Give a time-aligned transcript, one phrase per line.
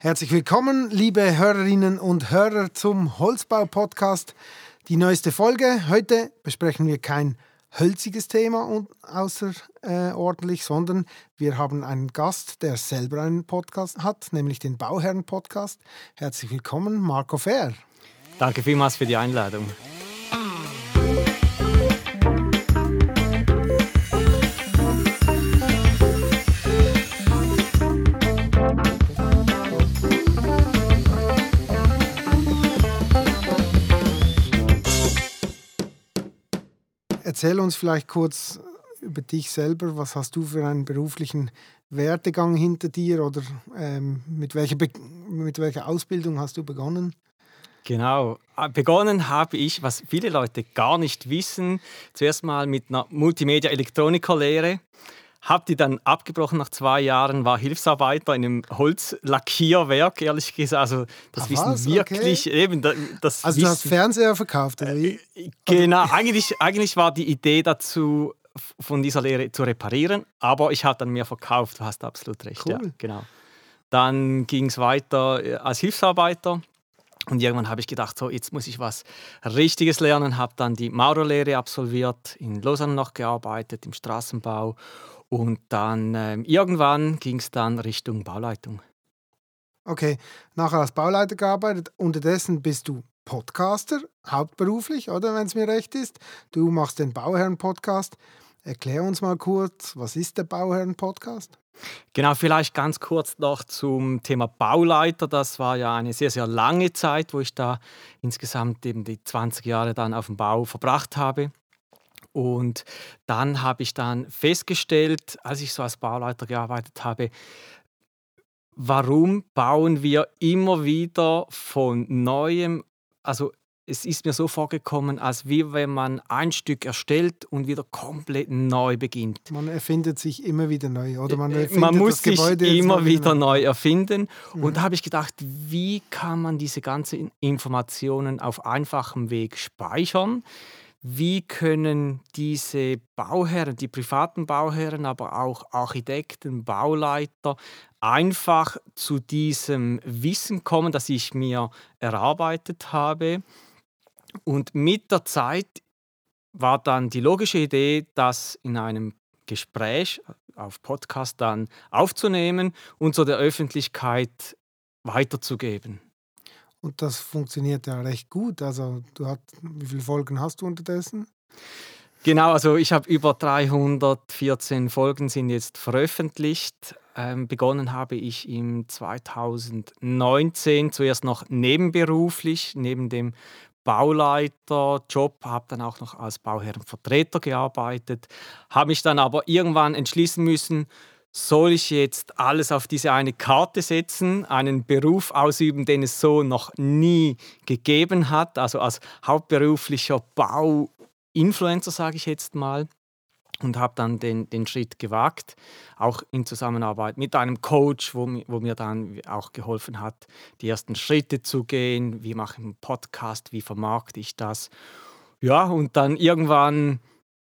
[0.00, 4.36] Herzlich willkommen, liebe Hörerinnen und Hörer zum Holzbau-Podcast.
[4.86, 5.88] Die neueste Folge.
[5.88, 7.36] Heute besprechen wir kein
[7.76, 11.04] hölziges Thema außerordentlich, sondern
[11.36, 15.80] wir haben einen Gast, der selber einen Podcast hat, nämlich den Bauherren-Podcast.
[16.14, 17.74] Herzlich willkommen, Marco Fair.
[18.38, 19.68] Danke vielmals für die Einladung.
[37.40, 38.58] Erzähl uns vielleicht kurz
[39.00, 39.96] über dich selber.
[39.96, 41.52] Was hast du für einen beruflichen
[41.88, 43.42] Werdegang hinter dir oder
[43.76, 44.74] ähm, mit, welcher
[45.28, 47.14] mit welcher Ausbildung hast du begonnen?
[47.84, 48.40] Genau.
[48.56, 51.78] Äh, begonnen habe ich, was viele Leute gar nicht wissen,
[52.12, 54.80] zuerst mal mit einer Multimedia-Elektroniker-Lehre.
[55.40, 60.80] Habe die dann abgebrochen nach zwei Jahren, war Hilfsarbeiter in einem Holzlackierwerk, ehrlich gesagt.
[60.80, 61.86] Also das Ach Wissen was?
[61.86, 62.62] wirklich Okay.
[62.62, 62.82] eben.
[63.20, 65.20] Das Also Wissen, du hast Fernseher verkauft, oder wie?
[65.64, 68.34] Genau, eigentlich, eigentlich war die Idee dazu,
[68.80, 72.68] von dieser Lehre zu reparieren, aber ich habe dann mehr verkauft, du hast absolut recht.
[72.68, 72.92] Ja, Cool.
[72.98, 73.22] genau.
[73.90, 76.60] Dann ging es weiter äh, als Hilfsarbeiter
[77.30, 79.04] und irgendwann habe ich gedacht, so, jetzt muss ich was
[79.44, 84.74] Richtiges lernen, habe dann die Maurerlehre absolviert, in Lausanne noch gearbeitet, im Straßenbau
[85.28, 88.80] und dann ähm, irgendwann ging es dann Richtung Bauleitung.
[89.84, 90.18] Okay,
[90.54, 91.92] nachher als Bauleiter gearbeitet.
[91.96, 96.18] Unterdessen bist du Podcaster, hauptberuflich, oder wenn es mir recht ist.
[96.50, 98.16] Du machst den Bauherren-Podcast.
[98.64, 101.58] Erklär uns mal kurz, was ist der Bauherren-Podcast?
[102.12, 105.28] Genau, vielleicht ganz kurz noch zum Thema Bauleiter.
[105.28, 107.78] Das war ja eine sehr, sehr lange Zeit, wo ich da
[108.20, 111.50] insgesamt eben die 20 Jahre dann auf dem Bau verbracht habe.
[112.32, 112.84] Und
[113.26, 117.30] dann habe ich dann festgestellt, als ich so als Bauleiter gearbeitet habe,
[118.76, 122.84] warum bauen wir immer wieder von neuem,
[123.22, 123.52] also
[123.90, 128.50] es ist mir so vorgekommen, als wie wenn man ein Stück erstellt und wieder komplett
[128.50, 129.50] neu beginnt.
[129.50, 131.38] Man erfindet sich immer wieder neu, oder?
[131.38, 133.60] Man, Äh, erfindet man muss das sich immer wieder neu.
[133.60, 134.28] neu erfinden.
[134.54, 134.64] Mhm.
[134.64, 140.44] Und da habe ich gedacht, wie kann man diese ganzen Informationen auf einfachem Weg speichern?
[141.00, 147.56] Wie können diese Bauherren, die privaten Bauherren, aber auch Architekten, Bauleiter
[148.00, 151.70] einfach zu diesem Wissen kommen, das ich mir
[152.00, 153.42] erarbeitet habe?
[154.44, 155.82] Und mit der Zeit
[156.52, 159.14] war dann die logische Idee, das in einem
[159.46, 160.20] Gespräch
[160.56, 164.56] auf Podcast dann aufzunehmen und so der Öffentlichkeit
[165.04, 166.00] weiterzugeben.
[166.80, 168.62] Und das funktioniert ja recht gut.
[168.62, 171.26] Also, du hast, wie viele Folgen hast du unterdessen?
[172.24, 176.96] Genau, also ich habe über 314 Folgen sind jetzt veröffentlicht.
[177.16, 183.34] Ähm, begonnen habe ich im 2019 zuerst noch nebenberuflich, neben dem
[183.84, 188.28] Bauleiterjob, habe dann auch noch als Bauherrenvertreter gearbeitet,
[188.68, 190.86] habe mich dann aber irgendwann entschließen müssen,
[191.46, 196.42] soll ich jetzt alles auf diese eine Karte setzen, einen Beruf ausüben, den es so
[196.42, 202.88] noch nie gegeben hat, also als hauptberuflicher Bauinfluencer, sage ich jetzt mal.
[203.60, 205.56] Und habe dann den, den Schritt gewagt,
[205.96, 210.28] auch in Zusammenarbeit mit einem Coach, wo, wo mir dann auch geholfen hat,
[210.60, 212.22] die ersten Schritte zu gehen.
[212.22, 214.70] Wie mache ich einen Podcast, wie vermarkte ich das?
[215.40, 217.00] Ja, und dann irgendwann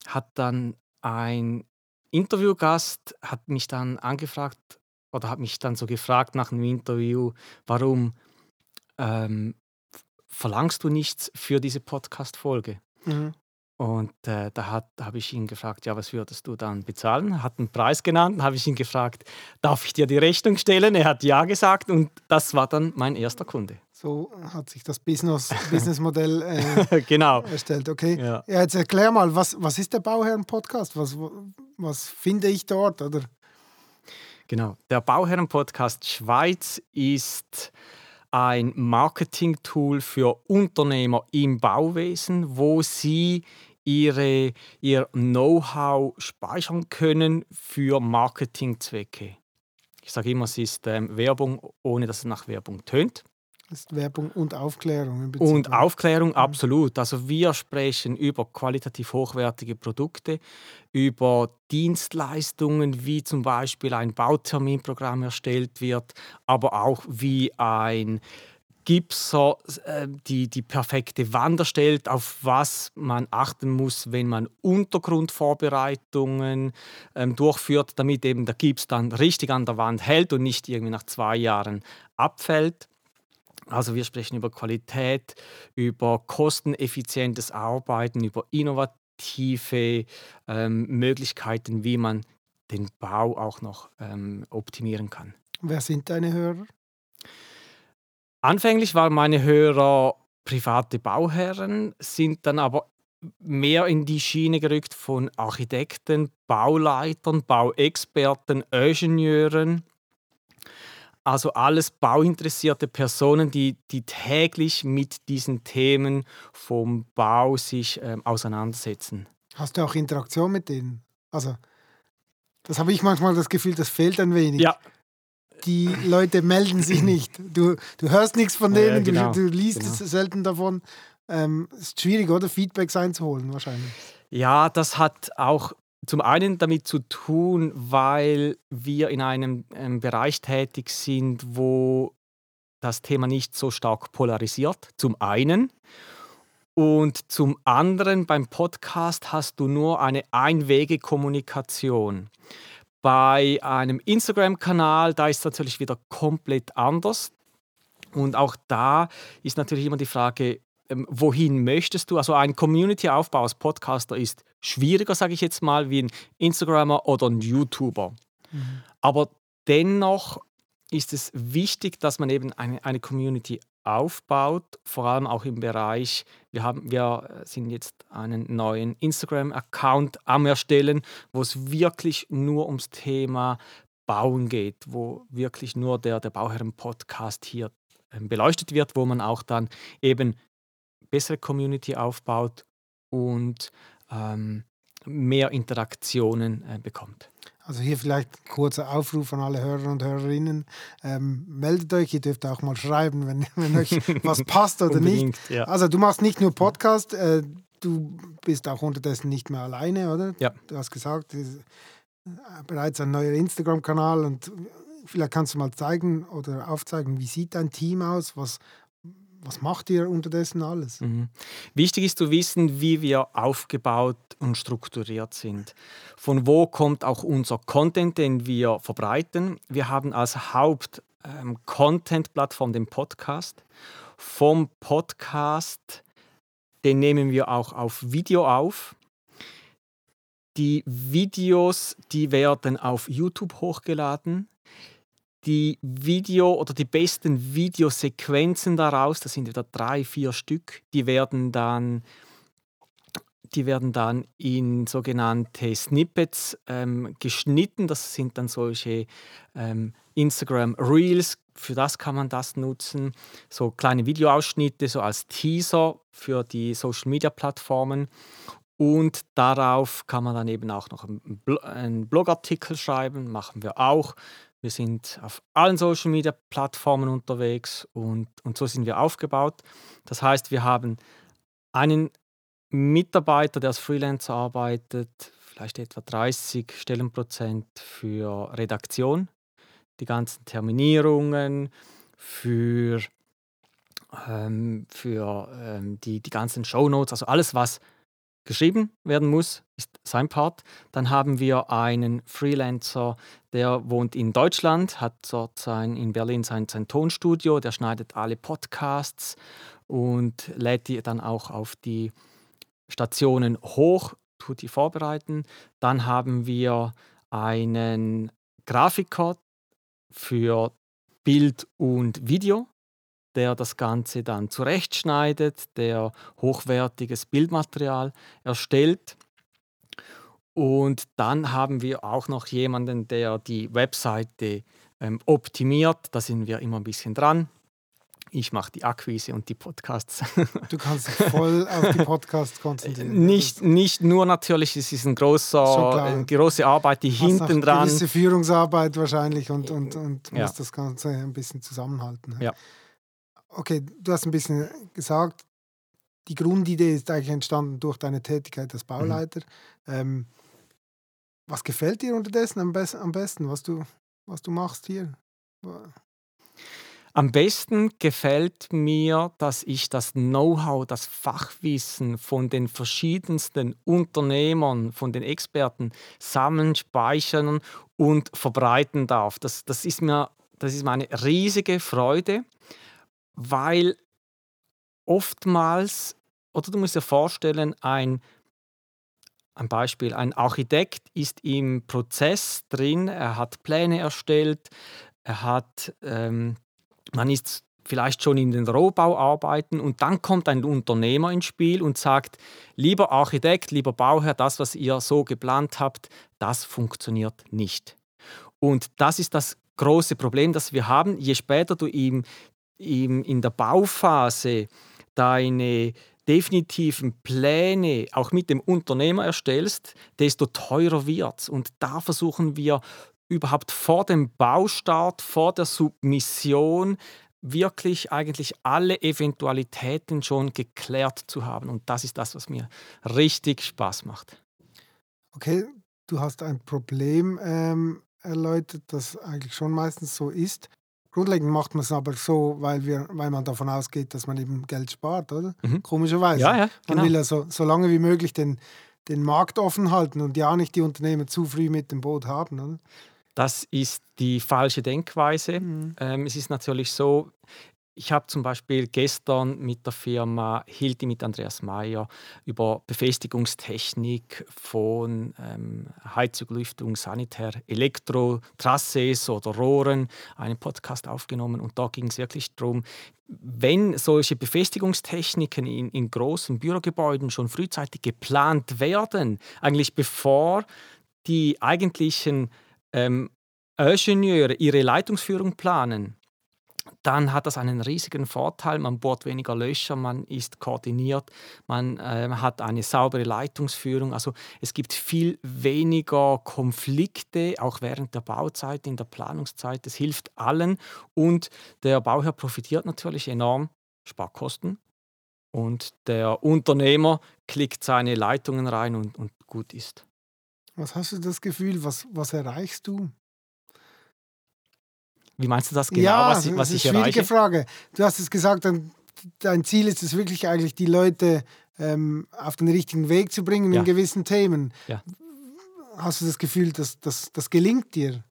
[0.06, 1.64] hat dann ein
[2.14, 4.80] Interviewgast hat mich dann angefragt
[5.12, 7.32] oder hat mich dann so gefragt nach einem Interview,
[7.66, 8.14] warum
[9.00, 9.56] ähm,
[10.28, 12.80] verlangst du nichts für diese Podcast-Folge?
[13.06, 13.34] Mhm.
[13.84, 17.44] Und äh, da da habe ich ihn gefragt, ja, was würdest du dann bezahlen?
[17.44, 19.26] Hat einen Preis genannt, habe ich ihn gefragt,
[19.60, 20.96] darf ich dir die Rechnung stellen?
[20.96, 23.76] Er hat ja gesagt und das war dann mein erster Kunde.
[23.92, 27.42] So hat sich das Business, Businessmodell äh, genau.
[27.42, 27.90] erstellt.
[27.90, 28.18] Okay.
[28.18, 28.42] Ja.
[28.48, 30.96] Ja, jetzt erklär mal, was, was ist der Bauherren-Podcast?
[30.96, 31.18] Was,
[31.76, 33.02] was finde ich dort?
[33.02, 33.20] Oder?
[34.48, 34.78] Genau.
[34.90, 37.74] Der Bauherren-Podcast Schweiz ist
[38.32, 43.44] ein Marketing-Tool für Unternehmer im Bauwesen, wo sie
[43.84, 49.38] ihre, ihr Know-how speichern können für Marketingzwecke.
[50.04, 53.24] Ich sage immer, es ist ähm, Werbung, ohne dass es nach Werbung tönt.
[53.70, 55.24] Das ist Werbung und Aufklärung.
[55.24, 55.56] Im Prinzip.
[55.56, 57.00] Und Aufklärung absolut.
[57.00, 60.40] Also wir sprechen über qualitativ hochwertige Produkte,
[60.92, 66.14] über Dienstleistungen, wie zum Beispiel ein Bauterminprogramm erstellt wird,
[66.46, 68.20] aber auch wie ein
[68.86, 76.74] Gipser äh, die, die perfekte Wand erstellt, auf was man achten muss, wenn man Untergrundvorbereitungen
[77.16, 80.92] ähm, durchführt, damit eben der Gips dann richtig an der Wand hält und nicht irgendwie
[80.92, 81.84] nach zwei Jahren
[82.18, 82.88] abfällt.
[83.68, 85.36] Also wir sprechen über Qualität,
[85.76, 90.06] über kosteneffizientes Arbeiten, über innovative
[90.48, 92.22] ähm, Möglichkeiten, wie man
[92.72, 95.34] den Bau auch noch ähm, optimieren kann.
[95.62, 96.66] Wer sind deine Hörer?
[98.44, 102.90] Anfänglich waren meine Hörer private Bauherren, sind dann aber
[103.40, 109.84] mehr in die Schiene gerückt von Architekten, Bauleitern, Bauexperten, Ingenieuren.
[111.24, 119.26] Also alles bauinteressierte Personen, die, die täglich mit diesen Themen vom Bau sich ähm, auseinandersetzen.
[119.56, 121.02] Hast du auch Interaktion mit denen?
[121.32, 121.56] Also,
[122.64, 124.60] das habe ich manchmal das Gefühl, das fehlt ein wenig.
[124.60, 124.78] Ja,
[125.66, 127.40] die Leute melden sich nicht.
[127.40, 129.94] Du, du hörst nichts von denen, Ja, genau, du, du liest genau.
[129.94, 130.82] selten davon.
[131.30, 132.50] Ähm, ist schwierig, oder?
[132.50, 133.92] Feedbacks einzuholen, wahrscheinlich.
[134.30, 135.74] Ja, das hat auch
[136.06, 142.14] zum einen damit zu tun, weil wir in einem ähm, Bereich tätig sind, wo
[142.82, 144.90] das Thema nicht so stark polarisiert.
[144.98, 145.72] Zum einen.
[146.76, 152.30] Und zum anderen, beim Podcast hast du nur eine Einwege-Kommunikation.
[153.04, 157.32] Bei einem Instagram-Kanal, da ist es natürlich wieder komplett anders.
[158.14, 159.10] Und auch da
[159.44, 162.18] ist natürlich immer die Frage, ähm, wohin möchtest du?
[162.18, 167.30] Also ein Community-Aufbau als Podcaster ist schwieriger, sage ich jetzt mal, wie ein Instagrammer oder
[167.30, 168.16] ein YouTuber.
[169.02, 169.30] Aber
[169.68, 170.40] dennoch
[170.92, 176.26] ist es wichtig, dass man eben eine, eine Community aufbaut, vor allem auch im Bereich,
[176.52, 181.02] wir, haben, wir sind jetzt einen neuen Instagram-Account am Erstellen,
[181.32, 183.58] wo es wirklich nur ums Thema
[184.06, 187.72] Bauen geht, wo wirklich nur der, der Bauherren-Podcast hier
[188.12, 189.70] ähm, beleuchtet wird, wo man auch dann
[190.02, 190.36] eben
[191.10, 192.66] bessere Community aufbaut
[193.10, 193.72] und
[194.12, 194.64] ähm,
[195.06, 197.30] mehr Interaktionen äh, bekommt.
[197.66, 200.66] Also hier vielleicht ein kurzer Aufruf an alle Hörer und Hörerinnen.
[201.02, 205.38] Ähm, meldet euch, ihr dürft auch mal schreiben, wenn, wenn euch was passt oder nicht.
[205.50, 205.64] Ja.
[205.64, 207.42] Also du machst nicht nur Podcast, äh,
[207.80, 210.36] du bist auch unterdessen nicht mehr alleine, oder?
[210.40, 210.54] Ja.
[210.68, 211.46] Du hast gesagt, äh,
[212.68, 214.52] bereits ein neuer Instagram-Kanal und
[215.06, 218.60] vielleicht kannst du mal zeigen oder aufzeigen, wie sieht dein Team aus, was,
[219.46, 221.02] was macht ihr unterdessen alles?
[221.02, 221.28] Mhm.
[221.74, 225.76] Wichtig ist zu wissen, wie wir aufgebaut und strukturiert sind.
[226.16, 229.60] Von wo kommt auch unser Content, den wir verbreiten?
[229.68, 233.66] Wir haben als Haupt-Content-Plattform den Podcast.
[234.18, 236.04] Vom Podcast,
[236.86, 238.96] den nehmen wir auch auf Video auf.
[240.56, 244.48] Die Videos, die werden auf YouTube hochgeladen.
[245.46, 251.52] Die Video oder die besten Videosequenzen daraus, das sind etwa drei, vier Stück, die werden
[251.52, 252.04] dann,
[253.54, 257.88] die werden dann in sogenannte Snippets ähm, geschnitten.
[257.88, 259.06] Das sind dann solche
[259.54, 261.38] ähm, Instagram Reels.
[261.56, 263.12] Für das kann man das nutzen.
[263.50, 268.08] So kleine Videoausschnitte, so als Teaser für die Social Media Plattformen.
[268.78, 271.08] Und darauf kann man dann eben auch noch
[271.64, 274.16] einen Blogartikel schreiben, machen wir auch.
[274.64, 279.62] Wir sind auf allen Social Media Plattformen unterwegs und, und so sind wir aufgebaut.
[280.06, 280.96] Das heißt, wir haben
[281.74, 282.10] einen
[282.70, 289.28] Mitarbeiter, der als Freelancer arbeitet, vielleicht etwa 30 Stellenprozent für Redaktion,
[290.00, 291.70] die ganzen Terminierungen,
[292.16, 293.02] für,
[294.30, 297.82] ähm, für ähm, die, die ganzen Shownotes, also alles, was
[298.46, 300.64] geschrieben werden muss, ist sein Part.
[300.92, 303.18] Dann haben wir einen Freelancer,
[303.54, 308.36] der wohnt in Deutschland, hat dort sein, in Berlin sein, sein Tonstudio, der schneidet alle
[308.36, 309.36] Podcasts
[309.88, 312.12] und lädt die dann auch auf die
[312.90, 315.44] Stationen hoch, tut die vorbereiten.
[315.80, 316.94] Dann haben wir
[317.30, 318.32] einen
[318.66, 319.38] Grafiker
[320.12, 320.72] für
[321.24, 322.68] Bild und Video,
[323.36, 326.12] der das Ganze dann zurechtschneidet, der
[326.42, 328.14] hochwertiges Bildmaterial
[328.44, 329.18] erstellt.
[330.54, 334.64] Und dann haben wir auch noch jemanden, der die Webseite
[335.00, 335.98] ähm, optimiert.
[336.12, 337.48] Da sind wir immer ein bisschen dran.
[338.36, 340.24] Ich mache die Akquise und die Podcasts.
[340.70, 343.26] Du kannst dich voll auf die Podcasts konzentrieren.
[343.26, 347.88] nicht, nicht nur natürlich, es ist ein großer, eine große Arbeit, die hast hinten dran.
[347.88, 350.44] gewisse Führungsarbeit wahrscheinlich und, und, und Ja.
[350.44, 352.36] musst das Ganze ein bisschen zusammenhalten.
[352.40, 352.54] Ja.
[353.56, 355.46] Okay, du hast ein bisschen gesagt,
[356.28, 358.74] die Grundidee ist eigentlich entstanden durch deine Tätigkeit Mhm.
[358.74, 359.42] als Bauleiter.
[359.88, 360.26] Ähm,
[361.48, 363.84] was gefällt dir unterdessen am, bes am besten, was du,
[364.26, 365.14] was du machst hier?
[367.16, 375.12] Am besten gefällt mir, dass ich das Know-how, das Fachwissen von den verschiedensten Unternehmern, von
[375.12, 377.60] den Experten sammeln, speichern
[377.98, 379.38] und verbreiten darf.
[379.38, 382.46] Das, das, ist, mir, das ist mir eine riesige Freude,
[383.36, 383.98] weil
[385.06, 386.16] oftmals,
[386.54, 388.22] oder du musst dir vorstellen, ein
[389.56, 394.70] ein Beispiel, ein Architekt ist im Prozess drin, er hat Pläne erstellt,
[395.24, 396.56] er hat ähm,
[397.14, 401.98] man ist vielleicht schon in den Rohbauarbeiten und dann kommt ein Unternehmer ins Spiel und
[401.98, 402.38] sagt,
[402.76, 406.10] lieber Architekt, lieber Bauherr, das, was ihr so geplant habt,
[406.40, 407.96] das funktioniert nicht.
[408.60, 411.18] Und das ist das große Problem, das wir haben.
[411.18, 412.24] Je später du ihm,
[412.78, 414.68] ihm in der Bauphase
[415.16, 415.94] deine
[416.28, 421.50] definitiven Pläne auch mit dem Unternehmer erstellst, desto teurer wird es.
[421.50, 422.82] Und da versuchen wir
[423.28, 426.98] überhaupt vor dem Baustart, vor der Submission
[427.42, 431.70] wirklich eigentlich alle Eventualitäten schon geklärt zu haben.
[431.70, 432.70] Und das ist das, was mir
[433.04, 434.42] richtig Spaß macht.
[435.34, 435.66] Okay,
[436.08, 440.70] du hast ein Problem ähm, erläutert, das eigentlich schon meistens so ist.
[441.14, 444.66] Grundlegend macht man es aber so, weil, wir, weil man davon ausgeht, dass man eben
[444.66, 445.54] Geld spart, oder?
[445.62, 445.84] Mhm.
[445.84, 446.42] Komischerweise.
[446.42, 446.98] Ja, ja, genau.
[446.98, 448.58] Man will ja so, so lange wie möglich den,
[449.08, 452.60] den Markt offen halten und ja nicht die Unternehmen zu früh mit dem Boot haben.
[452.60, 452.80] Oder?
[453.36, 455.60] Das ist die falsche Denkweise.
[455.60, 455.96] Mhm.
[456.00, 457.32] Ähm, es ist natürlich so,
[457.96, 462.08] ich habe zum Beispiel gestern mit der Firma Hilti, mit Andreas Mayer,
[462.46, 471.62] über Befestigungstechnik von ähm, Heizung, Lüftung, Sanitär, Elektrotrasses oder Rohren einen Podcast aufgenommen.
[471.62, 472.84] Und da ging es wirklich darum,
[473.28, 480.66] wenn solche Befestigungstechniken in, in großen Bürogebäuden schon frühzeitig geplant werden, eigentlich bevor
[481.28, 482.50] die eigentlichen
[482.92, 483.30] ähm,
[483.78, 486.16] Ingenieure ihre Leitungsführung planen,
[487.02, 488.80] dann hat das einen riesigen Vorteil.
[488.80, 491.32] Man bohrt weniger Löcher, man ist koordiniert,
[491.68, 494.14] man äh, hat eine saubere Leitungsführung.
[494.14, 499.86] Also es gibt viel weniger Konflikte, auch während der Bauzeit, in der Planungszeit.
[499.88, 500.78] Es hilft allen
[501.14, 501.50] und
[501.84, 503.70] der Bauherr profitiert natürlich enorm,
[504.04, 504.80] Sparkosten.
[505.52, 510.06] Und der Unternehmer klickt seine Leitungen rein und, und gut ist.
[510.76, 513.12] Was hast du das Gefühl, was, was erreichst du?
[515.44, 517.34] Wie meinst du das genau, ja, was, ich, was das ist eine schwierige erreiche?
[517.36, 517.66] Frage.
[517.96, 518.66] Du hast es gesagt,
[519.40, 521.44] dein Ziel ist es wirklich eigentlich, die Leute
[521.78, 523.80] ähm, auf den richtigen Weg zu bringen ja.
[523.80, 524.74] in gewissen Themen.
[524.88, 525.04] Ja.
[525.98, 528.24] Hast du das Gefühl, dass das gelingt dir?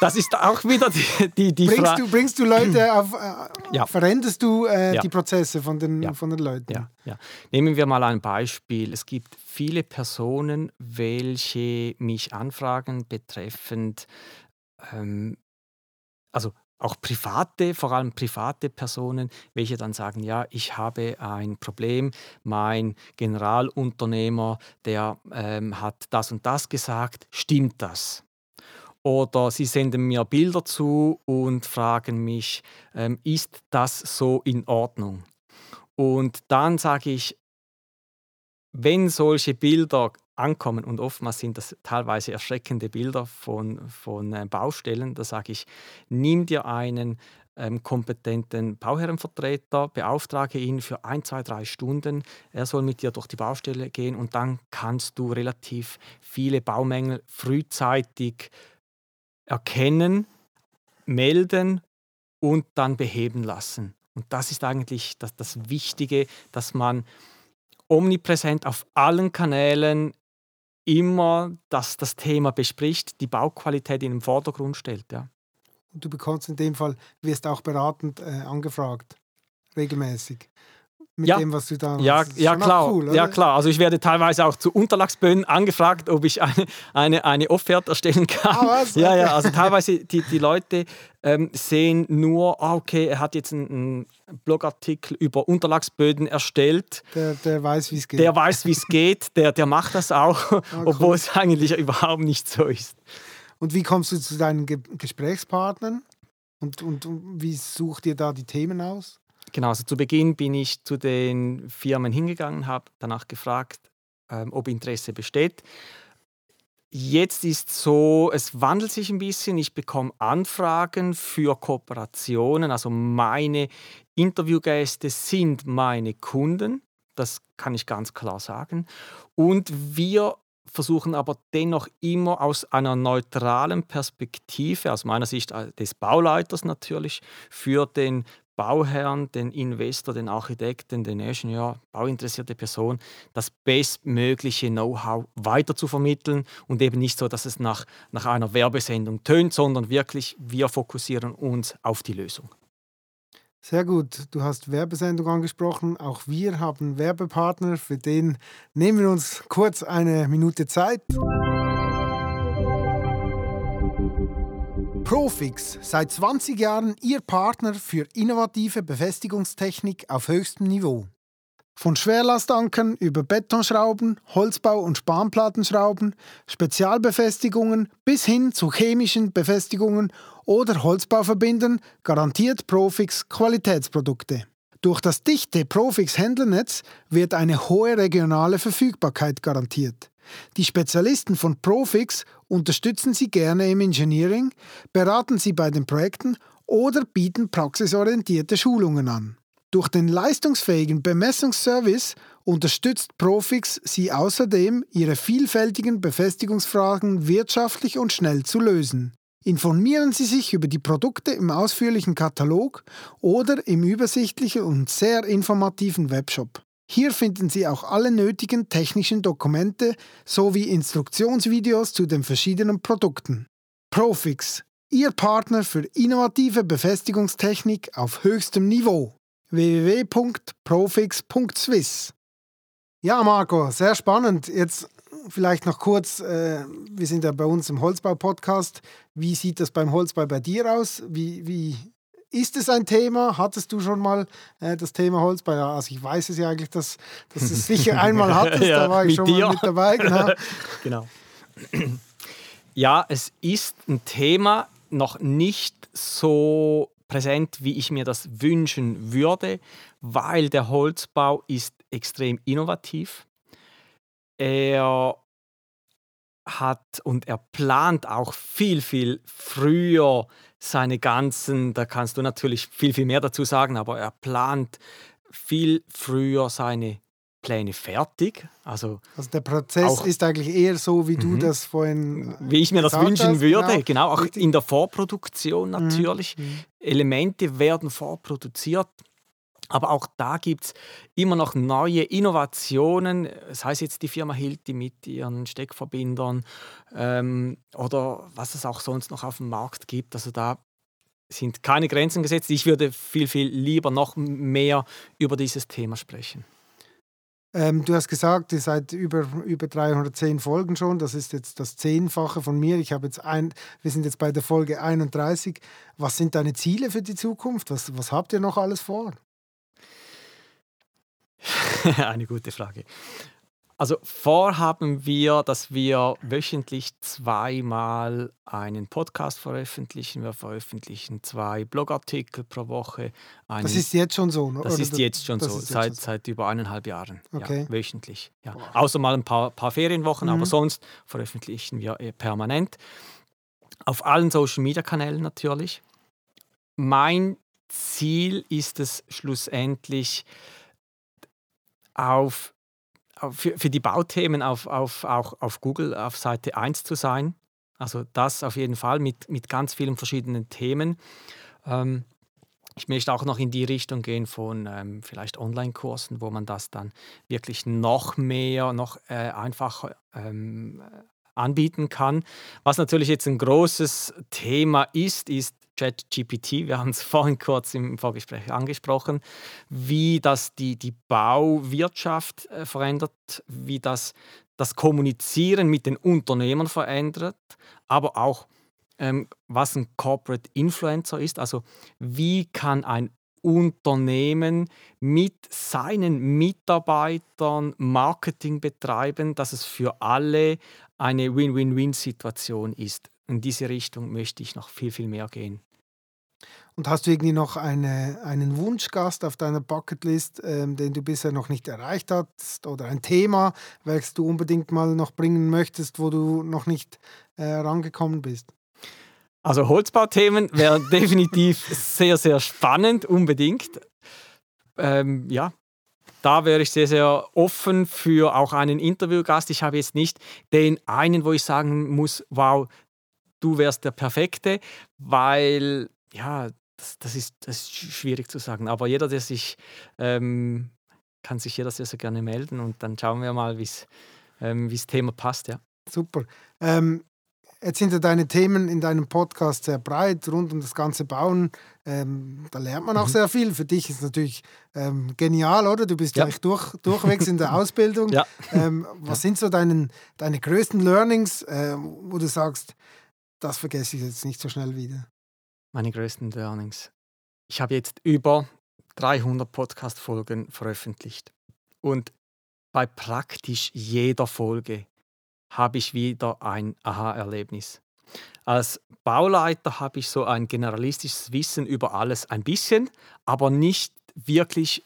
[0.00, 2.02] Das ist auch wieder die, die, die bringst Frage.
[2.02, 3.86] Du, bringst du Leute auf, äh, ja.
[3.86, 5.00] veränderst du äh, ja.
[5.00, 6.12] die Prozesse von den, ja.
[6.14, 6.88] von den Leuten?
[7.50, 8.92] Nehmen wir mal ein Beispiel.
[8.92, 14.06] Es gibt viele Personen, welche mich anfragen betreffend,
[14.92, 15.36] ähm,
[16.32, 22.12] also auch private, vor allem private Personen, welche dann sagen, ja, ich habe ein Problem,
[22.44, 28.24] mein Generalunternehmer, der ähm, hat das und das gesagt, stimmt das?
[29.02, 32.62] Oder sie senden mir Bilder zu und fragen mich,
[32.94, 35.24] ähm, ist das so in Ordnung?
[35.96, 37.36] Und dann sage ich,
[38.72, 45.14] wenn solche Bilder ankommen, und oftmals sind das teilweise erschreckende Bilder von, von äh, Baustellen,
[45.14, 45.66] da sage ich,
[46.08, 47.18] nimm dir einen
[47.58, 52.22] ähm, kompetenten Bauherrenvertreter, beauftrage ihn für ein, zwei, drei Stunden.
[52.52, 57.22] Er soll mit dir durch die Baustelle gehen und dann kannst du relativ viele Baumängel
[57.26, 58.50] frühzeitig
[59.44, 60.26] erkennen,
[61.04, 61.80] melden
[62.40, 63.94] und dann beheben lassen.
[64.14, 67.04] Und das ist eigentlich das, das Wichtige, dass man
[67.88, 70.12] omnipräsent auf allen Kanälen
[70.88, 75.12] immer das, das Thema bespricht, die Bauqualität in den Vordergrund stellt.
[75.12, 75.28] Ja.
[75.92, 79.16] Und du bekommst in dem Fall, wirst auch beratend äh, angefragt,
[79.76, 80.48] regelmäßig
[81.18, 81.38] mit ja.
[81.38, 82.92] dem, was du da Ja, ja klar.
[82.92, 83.56] Cool, ja, klar.
[83.56, 88.26] Also ich werde teilweise auch zu Unterlagsböden angefragt, ob ich eine, eine, eine Offerte erstellen
[88.26, 88.56] kann.
[88.56, 88.84] Ah?
[88.94, 90.84] Ja, ja, also teilweise die, die Leute
[91.22, 97.02] ähm, sehen nur, ah, okay, er hat jetzt einen, einen Blogartikel über Unterlagsböden erstellt.
[97.14, 98.20] Der, der weiß, wie es geht.
[98.20, 100.82] Der weiß, wie es geht, der, der macht das auch, ah, cool.
[100.84, 102.96] obwohl es eigentlich überhaupt nicht so ist.
[103.58, 106.02] Und wie kommst du zu deinen Ge Gesprächspartnern?
[106.60, 109.20] Und, und, und wie sucht ihr da die Themen aus?
[109.52, 113.90] Genau, also zu Beginn bin ich zu den Firmen hingegangen, habe danach gefragt,
[114.30, 115.62] ähm, ob Interesse besteht.
[116.90, 119.58] Jetzt ist so, es wandelt sich ein bisschen.
[119.58, 122.70] Ich bekomme Anfragen für Kooperationen.
[122.70, 123.68] Also meine
[124.14, 126.82] Interviewgäste sind meine Kunden.
[127.14, 128.86] Das kann ich ganz klar sagen.
[129.34, 135.94] Und wir versuchen aber dennoch immer aus einer neutralen Perspektive, aus meiner Sicht äh, des
[135.94, 138.24] Bauleiters natürlich, für den
[138.58, 142.98] Bauherrn, den Investor, den Architekten, den Ingenieur, bauinteressierte Person,
[143.32, 148.52] das bestmögliche Know-how weiter zu vermitteln und eben nicht so, dass es nach, nach einer
[148.54, 152.50] Werbesendung tönt, sondern wirklich wir fokussieren uns auf die Lösung.
[153.60, 154.24] Sehr gut.
[154.32, 155.96] Du hast Werbesendung angesprochen.
[155.96, 157.76] Auch wir haben Werbepartner.
[157.76, 158.38] Für den
[158.74, 161.02] nehmen wir uns kurz eine Minute Zeit.
[165.08, 171.06] Profix, seit 20 Jahren Ihr Partner für innovative Befestigungstechnik auf höchstem Niveau.
[171.74, 176.14] Von Schwerlastankern über Betonschrauben, Holzbau- und Spanplattenschrauben,
[176.46, 180.12] Spezialbefestigungen bis hin zu chemischen Befestigungen
[180.44, 184.44] oder Holzbauverbindern garantiert Profix Qualitätsprodukte.
[184.82, 190.10] Durch das dichte Profix-Händlernetz wird eine hohe regionale Verfügbarkeit garantiert.
[190.56, 194.52] Die Spezialisten von Profix unterstützen Sie gerne im Engineering,
[194.92, 199.36] beraten Sie bei den Projekten oder bieten praxisorientierte Schulungen an.
[199.70, 208.60] Durch den leistungsfähigen Bemessungsservice unterstützt Profix Sie außerdem, Ihre vielfältigen Befestigungsfragen wirtschaftlich und schnell zu
[208.60, 209.12] lösen.
[209.44, 212.82] Informieren Sie sich über die Produkte im ausführlichen Katalog
[213.20, 216.62] oder im übersichtlichen und sehr informativen Webshop.
[216.90, 223.46] Hier finden Sie auch alle nötigen technischen Dokumente sowie Instruktionsvideos zu den verschiedenen Produkten.
[223.90, 229.14] Profix, Ihr Partner für innovative Befestigungstechnik auf höchstem Niveau.
[229.50, 232.14] www.profix.swiss
[233.02, 234.48] Ja, Marco, sehr spannend.
[234.48, 234.88] Jetzt
[235.28, 238.80] vielleicht noch kurz, äh, wir sind ja bei uns im Holzbau-Podcast.
[239.14, 241.02] Wie sieht das beim Holzbau bei dir aus?
[241.06, 241.76] Wie, wie
[242.30, 243.36] ist es ein Thema?
[243.38, 244.26] Hattest du schon mal
[244.60, 245.52] äh, das Thema Holzbau?
[245.52, 246.96] Ja, also ich weiß es ja eigentlich, dass,
[247.32, 249.46] dass du es sicher einmal hattest, ja, da war ich schon dir.
[249.46, 249.98] mal mit dabei.
[250.82, 251.06] Genau.
[251.72, 251.88] genau.
[252.74, 259.58] Ja, es ist ein Thema, noch nicht so präsent, wie ich mir das wünschen würde,
[260.00, 263.26] weil der Holzbau ist extrem innovativ.
[264.36, 265.16] Er
[266.46, 270.26] hat und er plant auch viel, viel früher
[270.58, 274.78] seine ganzen, da kannst du natürlich viel, viel mehr dazu sagen, aber er plant
[275.30, 277.00] viel früher seine
[277.42, 278.48] Pläne fertig.
[278.64, 281.40] Also, also der Prozess ist eigentlich eher so, wie du mhm.
[281.40, 282.34] das vorhin.
[282.40, 284.42] Wie ich mir das wünschen hast, würde, genau, genau auch richtig.
[284.42, 285.86] in der Vorproduktion mhm.
[285.86, 286.36] natürlich.
[286.36, 286.58] Mhm.
[286.80, 288.88] Elemente werden vorproduziert.
[289.68, 290.74] Aber auch da gibt es
[291.14, 296.44] immer noch neue Innovationen, das heißt jetzt die Firma Hilti mit ihren Steckverbindern
[296.94, 300.14] ähm, oder was es auch sonst noch auf dem Markt gibt.
[300.14, 300.58] Also da
[301.28, 302.50] sind keine Grenzen gesetzt.
[302.50, 304.84] Ich würde viel, viel lieber noch mehr
[305.18, 306.44] über dieses Thema sprechen.
[307.54, 310.98] Ähm, du hast gesagt, ihr seid über, über 310 Folgen schon.
[310.98, 312.76] Das ist jetzt das Zehnfache von mir.
[312.76, 315.60] Ich jetzt ein, wir sind jetzt bei der Folge 31.
[315.96, 317.70] Was sind deine Ziele für die Zukunft?
[317.70, 319.14] Was, was habt ihr noch alles vor?
[321.96, 322.84] Eine gute Frage.
[323.80, 330.24] Also vorhaben wir, dass wir wöchentlich zweimal einen Podcast veröffentlichen.
[330.24, 333.12] Wir veröffentlichen zwei Blogartikel pro Woche.
[333.46, 334.62] Einen, das ist jetzt schon so, ne?
[334.64, 337.20] Das ist jetzt schon so, jetzt seit, schon seit über eineinhalb Jahren.
[337.30, 337.62] Okay.
[337.62, 338.32] Ja, wöchentlich.
[338.44, 338.56] Ja.
[338.74, 340.34] Außer mal ein paar, paar Ferienwochen, mhm.
[340.34, 342.78] aber sonst veröffentlichen wir eh permanent.
[343.84, 345.82] Auf allen Social-Media-Kanälen natürlich.
[346.74, 347.36] Mein
[347.68, 350.24] Ziel ist es schlussendlich,
[351.98, 352.54] auf,
[353.16, 357.34] auf für, für, die Bauthemen auf, auf, auch auf Google auf Seite 1 zu sein.
[357.78, 360.96] Also das auf jeden Fall mit, mit ganz vielen verschiedenen Themen.
[361.66, 362.04] Ähm,
[362.76, 366.70] ich möchte auch noch in die Richtung gehen von ähm, vielleicht Online-Kursen, wo man das
[366.70, 366.92] dann
[367.26, 370.82] wirklich noch mehr, noch äh, einfacher ähm,
[371.34, 372.24] anbieten kann.
[372.62, 376.66] Was natürlich jetzt ein großes Thema ist, ist ChatGPT.
[376.66, 379.20] Wir haben es vorhin kurz im Vorgespräch angesprochen,
[379.68, 383.12] wie das die, die Bauwirtschaft äh, verändert,
[383.46, 384.12] wie das
[384.58, 387.36] das Kommunizieren mit den Unternehmern verändert,
[387.86, 388.48] aber auch
[388.98, 391.38] ähm, was ein Corporate Influencer ist.
[391.38, 391.62] Also
[392.00, 393.10] wie kann ein
[393.40, 400.58] Unternehmen mit seinen Mitarbeitern Marketing betreiben, dass es für alle
[400.98, 403.10] eine Win-Win-Win-Situation ist.
[403.28, 405.60] In diese Richtung möchte ich noch viel, viel mehr gehen.
[406.78, 411.32] Und hast du irgendwie noch eine, einen Wunschgast auf deiner Bucketlist, ähm, den du bisher
[411.32, 412.68] noch nicht erreicht hast?
[412.68, 417.00] Oder ein Thema, welches du unbedingt mal noch bringen möchtest, wo du noch nicht
[417.36, 418.54] äh, rangekommen bist?
[419.42, 423.80] Also Holzbauthemen wären definitiv sehr, sehr spannend, unbedingt.
[424.76, 425.52] Ähm, ja,
[426.22, 429.50] da wäre ich sehr, sehr offen für auch einen Interviewgast.
[429.50, 430.20] Ich habe jetzt nicht
[430.52, 432.68] den einen, wo ich sagen muss, wow,
[433.40, 434.60] du wärst der Perfekte,
[434.98, 438.68] weil ja, das, das, ist, das ist schwierig zu sagen.
[438.68, 439.58] Aber jeder, der sich,
[439.98, 440.70] ähm,
[441.22, 443.68] kann sich jeder sehr, sehr gerne melden und dann schauen wir mal, wie
[444.40, 445.48] ähm, das Thema passt.
[445.48, 445.60] Ja.
[445.88, 446.24] Super.
[446.60, 447.04] Ähm,
[447.60, 451.50] Jetzt sind ja deine Themen in deinem Podcast sehr breit, rund um das ganze Bauen.
[451.84, 453.12] Ähm, da lernt man auch mhm.
[453.12, 453.52] sehr viel.
[453.52, 454.44] Für dich ist es natürlich
[454.76, 455.84] ähm, genial, oder?
[455.84, 458.10] Du bist ja eigentlich durch, durchwegs in der Ausbildung.
[458.10, 458.26] Ja.
[458.52, 462.76] Ähm, was sind so deinen, deine größten Learnings, äh, wo du sagst,
[463.40, 465.08] das vergesse ich jetzt nicht so schnell wieder?
[465.72, 466.90] Meine größten Learnings.
[467.46, 468.48] Ich habe jetzt über
[468.96, 471.30] 300 Podcast-Folgen veröffentlicht.
[471.82, 472.10] Und
[472.72, 474.86] bei praktisch jeder Folge
[475.50, 477.82] habe ich wieder ein Aha-Erlebnis.
[478.46, 482.88] Als Bauleiter habe ich so ein generalistisches Wissen über alles ein bisschen,
[483.26, 484.82] aber nicht wirklich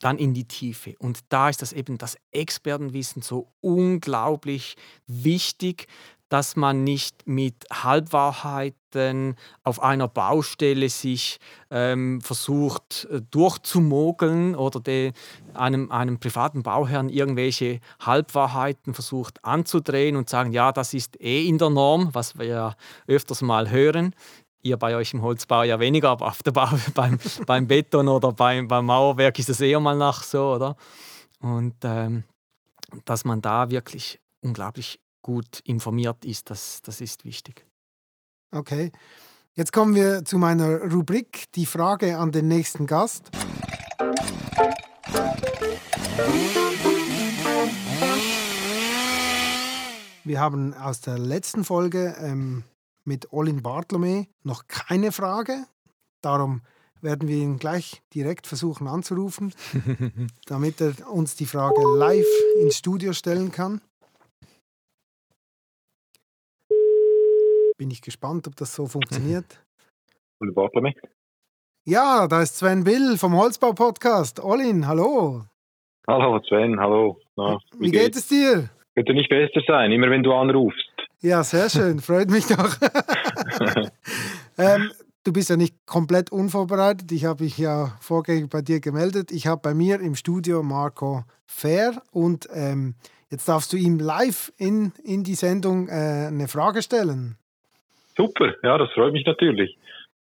[0.00, 0.96] dann in die Tiefe.
[0.98, 4.76] Und da ist das eben das Expertenwissen so unglaublich
[5.06, 5.86] wichtig,
[6.32, 11.38] dass man nicht mit Halbwahrheiten auf einer Baustelle sich
[11.70, 15.12] ähm, versucht äh, durchzumogeln oder de,
[15.52, 21.58] einem, einem privaten Bauherrn irgendwelche Halbwahrheiten versucht anzudrehen und sagen, ja, das ist eh in
[21.58, 24.14] der Norm, was wir ja öfters mal hören.
[24.62, 28.32] Ihr bei euch im Holzbau ja weniger, aber auf der Bau, beim, beim Beton oder
[28.32, 30.76] beim, beim Mauerwerk ist es eher mal nach so, oder?
[31.40, 32.24] Und ähm,
[33.04, 37.64] dass man da wirklich unglaublich gut informiert ist, das, das ist wichtig.
[38.50, 38.92] Okay.
[39.54, 43.30] Jetzt kommen wir zu meiner Rubrik, die Frage an den nächsten Gast.
[50.24, 52.64] Wir haben aus der letzten Folge ähm,
[53.04, 55.66] mit Olin Bartlome noch keine Frage.
[56.22, 56.62] Darum
[57.00, 59.52] werden wir ihn gleich direkt versuchen anzurufen,
[60.46, 62.24] damit er uns die Frage live
[62.60, 63.80] ins Studio stellen kann.
[67.82, 69.60] Bin ich gespannt, ob das so funktioniert.
[70.40, 70.94] Olli Bartlemy.
[71.84, 74.38] Ja, da ist Sven Bill vom Holzbau-Podcast.
[74.38, 75.46] Olin, hallo.
[76.06, 77.18] Hallo Sven, hallo.
[77.34, 78.68] Na, wie, wie geht es dir?
[78.94, 80.92] Könnte nicht besser sein, immer wenn du anrufst.
[81.22, 82.76] Ja, sehr schön, freut mich doch.
[84.58, 84.92] ähm,
[85.24, 87.10] du bist ja nicht komplett unvorbereitet.
[87.10, 89.32] Ich habe mich ja vorgängig bei dir gemeldet.
[89.32, 92.94] Ich habe bei mir im Studio Marco Fair und ähm,
[93.28, 97.38] jetzt darfst du ihm live in, in die Sendung äh, eine Frage stellen.
[98.16, 99.76] Super, ja, das freut mich natürlich.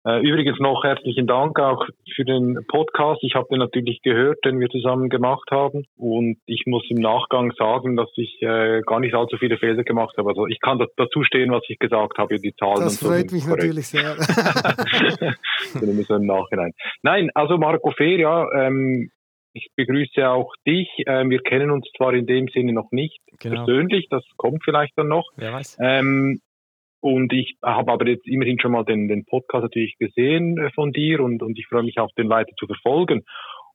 [0.07, 3.23] Äh, übrigens noch herzlichen Dank auch für den Podcast.
[3.23, 5.87] Ich habe den natürlich gehört, den wir zusammen gemacht haben.
[5.97, 10.15] Und ich muss im Nachgang sagen, dass ich äh, gar nicht allzu viele Fehler gemacht
[10.19, 10.29] habe.
[10.29, 12.85] Also ich kann dazu stehen, was ich gesagt habe, die Zahlen.
[12.85, 13.63] Das freut so mich korrekt.
[13.63, 14.15] natürlich sehr.
[16.05, 16.73] so im Nachhinein.
[17.03, 19.11] Nein, also Marco Fehr, ja, ähm,
[19.55, 20.91] ich begrüße auch dich.
[21.07, 23.65] Ähm, wir kennen uns zwar in dem Sinne noch nicht genau.
[23.65, 25.31] persönlich, das kommt vielleicht dann noch.
[25.37, 25.79] Wer weiß.
[25.81, 26.41] Ähm,
[27.05, 30.91] und ich habe aber jetzt immerhin schon mal den, den Podcast natürlich gesehen äh, von
[30.91, 33.25] dir und, und ich freue mich auch, den weiter zu verfolgen.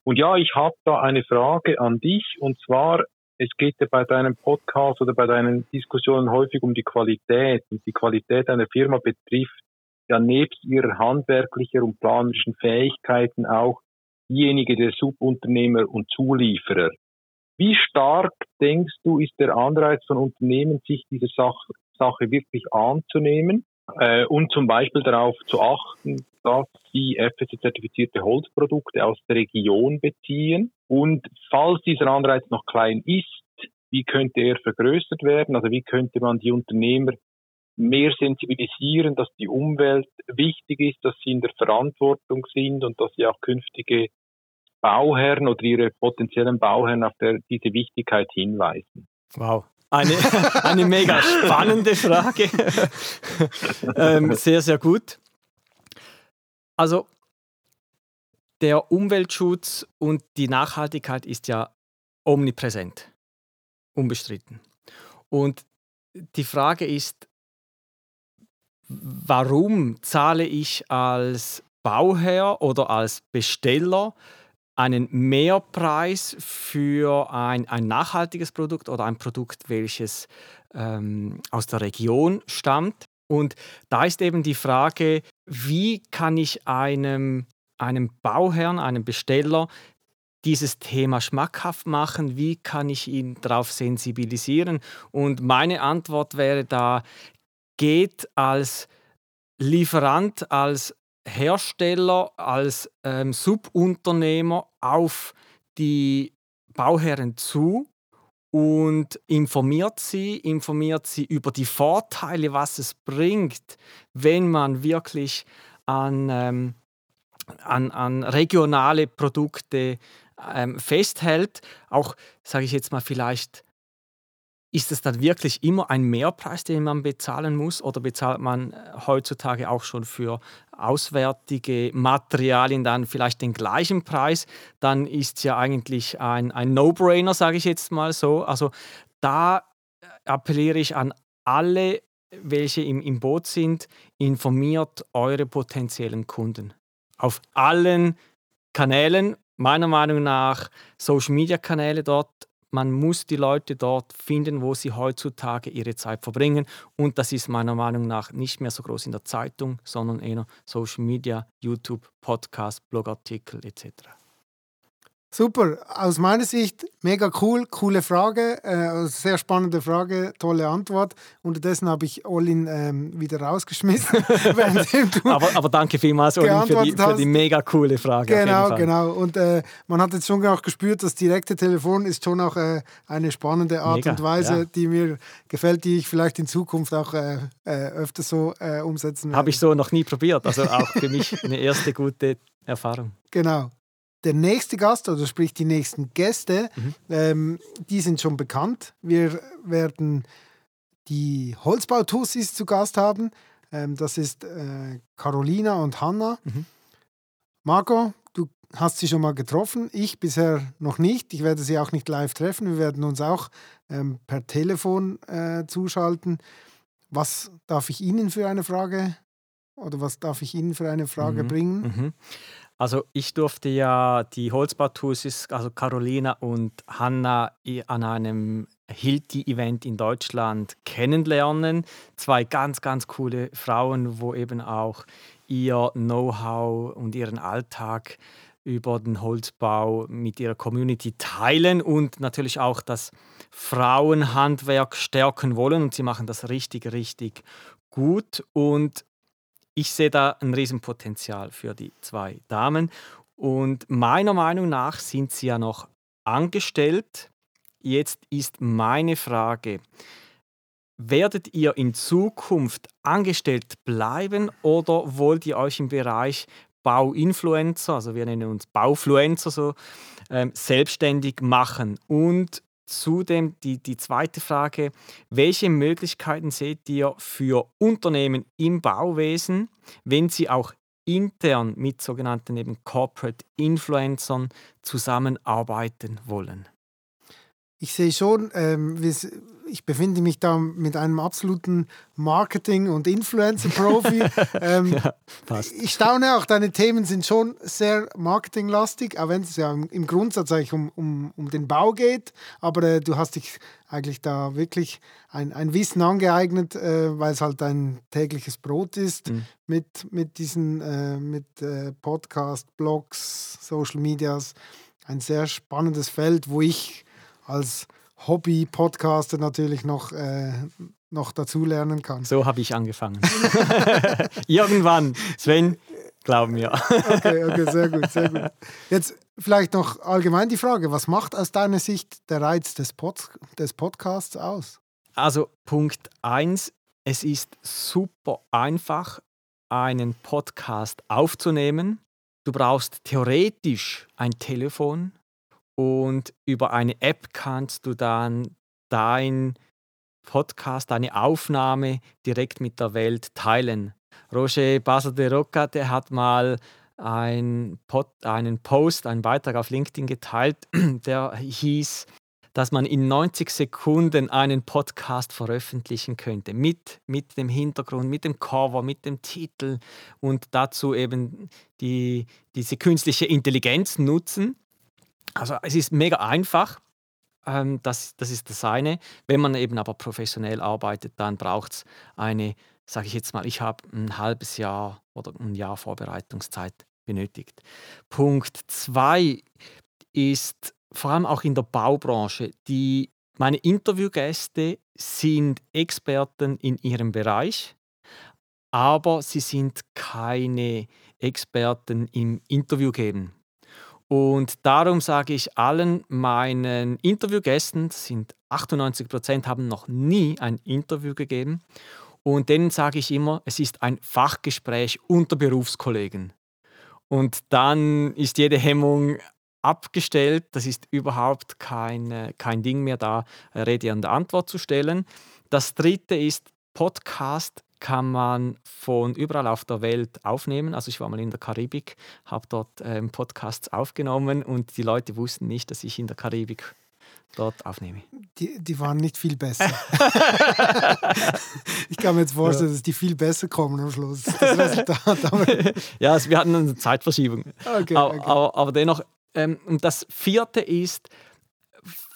[0.03, 3.03] Und ja, ich habe da eine Frage an dich und zwar,
[3.37, 7.85] es geht ja bei deinem Podcast oder bei deinen Diskussionen häufig um die Qualität und
[7.85, 9.61] die Qualität einer Firma betrifft
[10.09, 13.79] ja nebst ihrer handwerklicher und planerischen Fähigkeiten auch
[14.27, 16.89] diejenige der Subunternehmer und Zulieferer.
[17.59, 23.65] Wie stark denkst du, ist der Anreiz von Unternehmen, sich dieser Sache Sache wirklich anzunehmen
[23.99, 30.71] äh, und zum Beispiel darauf zu achten, dass sie FSC-zertifizierte Holzprodukte aus der Region beziehen.
[30.87, 33.43] Und falls dieser Anreiz noch klein ist,
[33.91, 35.55] wie könnte er vergrößert werden?
[35.55, 37.13] Also wie könnte man die Unternehmer
[37.75, 43.11] mehr sensibilisieren, dass die Umwelt wichtig ist, dass sie in der Verantwortung sind und dass
[43.15, 44.07] sie auch künftige
[44.81, 49.07] Bauherren oder ihre potenziellen Bauherren auf der, diese Wichtigkeit hinweisen.
[49.35, 52.49] Wow, eine, eine mega spannende Frage.
[53.95, 55.19] ähm, sehr, sehr gut.
[56.75, 57.07] Also
[58.61, 61.73] der Umweltschutz und die Nachhaltigkeit ist ja
[62.23, 63.11] omnipräsent,
[63.93, 64.59] unbestritten.
[65.29, 65.65] Und
[66.35, 67.27] die Frage ist,
[68.87, 74.13] warum zahle ich als Bauherr oder als Besteller
[74.79, 80.29] einen Mehrpreis für ein, ein nachhaltiges Produkt oder ein Produkt, welches
[80.73, 83.03] ähm, aus der Region stammt.
[83.29, 83.55] Und
[83.89, 87.45] da ist eben die Frage, wie kann ich einem,
[87.77, 89.67] einem Bauherrn, einem Besteller
[90.45, 92.37] dieses Thema schmackhaft machen?
[92.37, 94.79] Wie kann ich ihn darauf sensibilisieren?
[95.11, 97.03] Und meine Antwort wäre da,
[97.77, 98.87] geht als
[99.61, 100.95] Lieferant, als
[101.27, 105.33] Hersteller, als ähm, Subunternehmer auf
[105.77, 106.33] die
[106.73, 107.87] Bauherren zu
[108.51, 113.77] und informiert sie, informiert sie über die Vorteile, was es bringt,
[114.13, 115.45] wenn man wirklich
[115.85, 116.73] an, ähm,
[117.63, 119.99] an, an regionale Produkte
[120.53, 121.61] ähm, festhält.
[121.89, 123.63] Auch, sage ich jetzt mal, vielleicht
[124.71, 128.77] ist es dann wirklich immer ein Mehrpreis, den man bezahlen muss oder bezahlt man äh,
[129.07, 130.39] heutzutage auch schon für
[130.71, 134.45] auswärtige Materialien dann vielleicht den gleichen Preis?
[134.79, 138.43] Dann ist ja eigentlich ein, ein No-Brainer, sage ich jetzt mal so.
[138.43, 138.71] Also
[139.21, 139.63] da
[140.01, 141.13] äh, appelliere ich an
[141.45, 142.01] alle,
[142.31, 143.87] welche im, im Boot sind,
[144.19, 146.73] informiert eure potenziellen Kunden.
[147.17, 148.17] Auf allen
[148.73, 155.69] Kanälen, meiner Meinung nach Social-Media-Kanäle dort man muss die Leute dort finden, wo sie heutzutage
[155.69, 156.65] ihre Zeit verbringen.
[156.95, 160.45] Und das ist meiner Meinung nach nicht mehr so groß in der Zeitung, sondern eher
[160.65, 164.18] Social Media, YouTube, Podcast, Blogartikel etc.
[165.31, 171.13] Super, aus meiner Sicht mega cool, coole Frage, äh, sehr spannende Frage, tolle Antwort.
[171.43, 174.25] Unterdessen habe ich Olin ähm, wieder rausgeschmissen.
[175.25, 178.33] aber, aber, danke vielmals, Olin, für die, für die, mega coole Frage.
[178.33, 179.11] Genau, genau.
[179.11, 182.81] Und äh, man hat jetzt schon auch gespürt, das direkte Telefon ist schon auch äh,
[183.05, 184.65] eine spannende Art mega, und Weise, ja.
[184.65, 189.29] die mir gefällt, die ich vielleicht in Zukunft auch äh, äh, öfter so äh, umsetzen
[189.29, 189.37] werde.
[189.37, 193.11] Habe ich so noch nie probiert, also auch für mich eine erste gute Erfahrung.
[193.29, 193.69] Genau
[194.23, 196.95] der nächste Gast, oder sprich die nächsten Gäste, mhm.
[197.09, 198.93] ähm, die sind schon bekannt.
[199.01, 200.23] Wir werden
[201.07, 203.31] die Holzbautussis zu Gast haben.
[203.71, 206.37] Ähm, das ist äh, Carolina und Hanna.
[206.43, 206.65] Mhm.
[207.63, 209.89] Marco, du hast sie schon mal getroffen.
[209.93, 211.33] Ich bisher noch nicht.
[211.33, 212.67] Ich werde sie auch nicht live treffen.
[212.67, 213.49] Wir werden uns auch
[213.89, 216.39] ähm, per Telefon äh, zuschalten.
[217.09, 219.15] Was darf ich Ihnen für eine Frage
[219.75, 221.47] oder was darf ich Ihnen für eine Frage mhm.
[221.47, 222.13] bringen?
[222.81, 227.51] Also ich durfte ja die Holzbautusis, also Carolina und Hanna
[227.87, 231.83] an einem Hilti-Event in Deutschland kennenlernen.
[232.15, 235.03] Zwei ganz, ganz coole Frauen, wo eben auch
[235.47, 238.17] ihr Know-how und ihren Alltag
[238.63, 243.11] über den Holzbau mit ihrer Community teilen und natürlich auch das
[243.51, 245.81] Frauenhandwerk stärken wollen.
[245.83, 247.43] Und sie machen das richtig, richtig
[247.89, 248.41] gut.
[248.53, 249.03] Und
[249.79, 252.91] ich sehe da ein Riesenpotenzial für die zwei Damen.
[253.37, 255.87] Und meiner Meinung nach sind sie ja noch
[256.25, 257.31] angestellt.
[257.79, 259.79] Jetzt ist meine Frage,
[260.97, 266.45] werdet ihr in Zukunft angestellt bleiben oder wollt ihr euch im Bereich
[266.83, 269.75] Bauinfluencer, also wir nennen uns Baufluencer so,
[270.29, 271.97] ähm, selbstständig machen?
[272.07, 274.91] Und Zudem die, die zweite Frage,
[275.29, 279.69] welche Möglichkeiten seht ihr für Unternehmen im Bauwesen,
[280.05, 280.73] wenn sie auch
[281.05, 284.49] intern mit sogenannten eben Corporate Influencern
[284.81, 286.67] zusammenarbeiten wollen?
[287.79, 289.01] Ich sehe schon, ähm,
[289.69, 294.23] ich befinde mich da mit einem absoluten Marketing- und Influencer-Profi.
[294.61, 295.13] ähm, ja,
[295.81, 300.51] ich staune auch, deine Themen sind schon sehr marketinglastig, auch wenn es ja im Grundsatz
[300.51, 302.33] eigentlich um, um, um den Bau geht.
[302.59, 307.41] Aber äh, du hast dich eigentlich da wirklich ein, ein Wissen angeeignet, äh, weil es
[307.41, 309.45] halt dein tägliches Brot ist mhm.
[309.67, 314.53] mit, mit diesen äh, mit äh, Podcast, Blogs, Social Medias.
[315.05, 317.05] Ein sehr spannendes Feld, wo ich
[317.49, 317.87] als
[318.27, 320.53] Hobby-Podcaster natürlich noch, äh,
[321.09, 322.25] noch dazulernen kann.
[322.25, 323.19] So habe ich angefangen.
[324.47, 325.77] Irgendwann, Sven,
[326.23, 326.71] glaub mir.
[326.71, 328.51] okay, okay, sehr gut, sehr gut.
[328.89, 333.29] Jetzt vielleicht noch allgemein die Frage, was macht aus deiner Sicht der Reiz des, Pod
[333.57, 334.79] des Podcasts aus?
[335.15, 336.71] Also Punkt 1,
[337.03, 339.19] es ist super einfach,
[339.69, 341.99] einen Podcast aufzunehmen.
[342.43, 345.11] Du brauchst theoretisch ein Telefon,
[345.79, 348.53] und über eine App kannst du dann
[348.89, 349.53] dein
[350.23, 353.93] Podcast, deine Aufnahme direkt mit der Welt teilen.
[354.33, 356.57] Roger Basel de Roca, der hat mal
[356.97, 362.07] ein Pod, einen Post, einen Beitrag auf LinkedIn geteilt, der hieß,
[362.51, 366.53] dass man in 90 Sekunden einen Podcast veröffentlichen könnte.
[366.53, 369.79] Mit, mit dem Hintergrund, mit dem Cover, mit dem Titel
[370.19, 371.47] und dazu eben
[371.79, 374.57] die, diese künstliche Intelligenz nutzen.
[375.33, 376.79] Also es ist mega einfach.
[377.45, 378.99] Ähm, das, das ist das eine.
[379.27, 381.83] Wenn man eben aber professionell arbeitet, dann braucht es
[382.15, 387.61] eine, sage ich jetzt mal, ich habe ein halbes Jahr oder ein Jahr Vorbereitungszeit benötigt.
[388.09, 389.41] Punkt zwei
[390.13, 397.75] ist vor allem auch in der Baubranche, die meine Interviewgäste sind Experten in ihrem Bereich,
[398.71, 400.87] aber sie sind keine
[401.19, 403.33] Experten im Interview geben.
[404.09, 411.13] Und darum sage ich allen meinen Interviewgästen, sind 98 Prozent haben noch nie ein Interview
[411.13, 411.61] gegeben.
[412.23, 416.33] Und denen sage ich immer, es ist ein Fachgespräch unter Berufskollegen.
[417.07, 419.17] Und dann ist jede Hemmung
[419.61, 420.45] abgestellt.
[420.51, 425.05] Das ist überhaupt kein, kein Ding mehr da, Rede und Antwort zu stellen.
[425.51, 430.73] Das dritte ist, Podcast kann man von überall auf der Welt aufnehmen.
[430.73, 435.15] Also ich war mal in der Karibik, habe dort ähm, Podcasts aufgenommen und die Leute
[435.15, 436.75] wussten nicht, dass ich in der Karibik
[437.35, 438.01] dort aufnehme.
[438.37, 439.65] Die, die waren nicht viel besser.
[441.89, 442.73] ich kann mir jetzt vorstellen, ja.
[442.73, 444.23] dass die viel besser kommen am Schluss.
[445.99, 447.43] Ja, also wir hatten eine Zeitverschiebung.
[447.65, 448.21] Okay, aber, okay.
[448.23, 449.01] Aber, aber, dennoch,
[449.35, 451.09] ähm, und das vierte ist,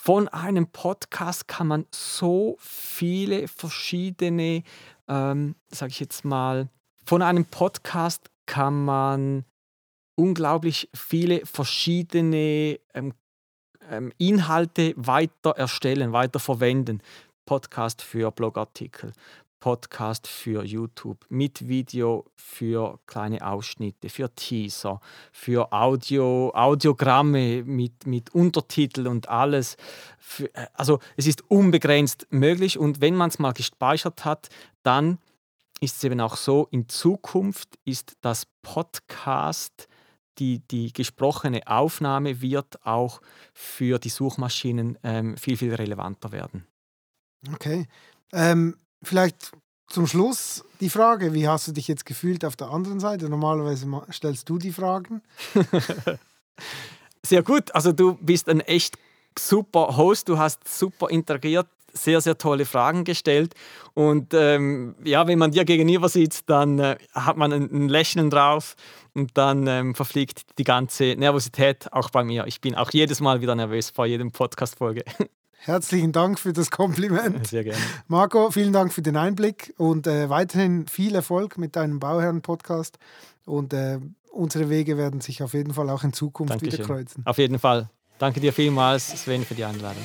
[0.04, 4.64] von einem Podcast kann man so viele verschiedene,
[5.08, 6.70] ähm, sage ich jetzt mal,
[7.06, 9.46] von einem Podcast kann man
[10.16, 13.14] unglaublich viele verschiedene ähm,
[13.90, 17.02] ähm, Inhalte weiter erstellen, weiter verwenden.
[17.46, 19.12] Podcast für Blogartikel,
[19.64, 25.00] Podcast für YouTube, mit Video für kleine Ausschnitte, für Teaser,
[25.32, 29.78] für Audio, Audiogramme mit, mit Untertitel und alles.
[30.20, 34.50] Für, äh, also es ist unbegrenzt möglich und wenn man es mal gespeichert hat,
[34.82, 35.18] dann
[35.80, 39.88] ist es eben auch so, in Zukunft ist das Podcast
[40.40, 43.22] die, die gesprochene Aufnahme wird auch
[43.54, 46.68] für die Suchmaschinen ähm, viel, viel relevanter werden.
[47.54, 47.88] Okay.
[48.34, 49.52] Ähm, vielleicht
[49.88, 53.30] zum Schluss die Frage, wie hast du dich jetzt gefühlt auf der anderen Seite?
[53.30, 55.22] Normalerweise stellst du die Fragen.
[57.26, 57.74] Sehr gut.
[57.76, 58.98] Also du bist ein echt
[59.38, 63.54] super Host, du hast super interagiert, sehr, sehr tolle Fragen gestellt.
[63.94, 68.30] Und ähm, ja, wenn man dir gegenüber sitzt, dann äh, hat man ein, ein, Lächeln
[68.30, 68.76] drauf
[69.14, 72.48] und dann ähm, verfliegt die ganze Nervosität auch bei mir.
[72.48, 75.04] Ich bin auch jedes Mal wieder nervös vor jedem Podcast-Folge.
[75.66, 77.48] Herzlichen Dank für das Kompliment.
[77.48, 77.80] Sehr gerne.
[78.08, 83.00] Marco, vielen Dank für den Einblick und äh, weiterhin viel Erfolg mit deinem Bauherren-Podcast.
[83.46, 84.00] Und äh,
[84.32, 86.80] unsere Wege werden sich auf jeden Fall auch in Zukunft Dankeschön.
[86.80, 87.26] wieder kreuzen.
[87.26, 87.90] Auf jeden Fall.
[88.20, 90.04] Danke dir vielmals, Sven, für die Einladung.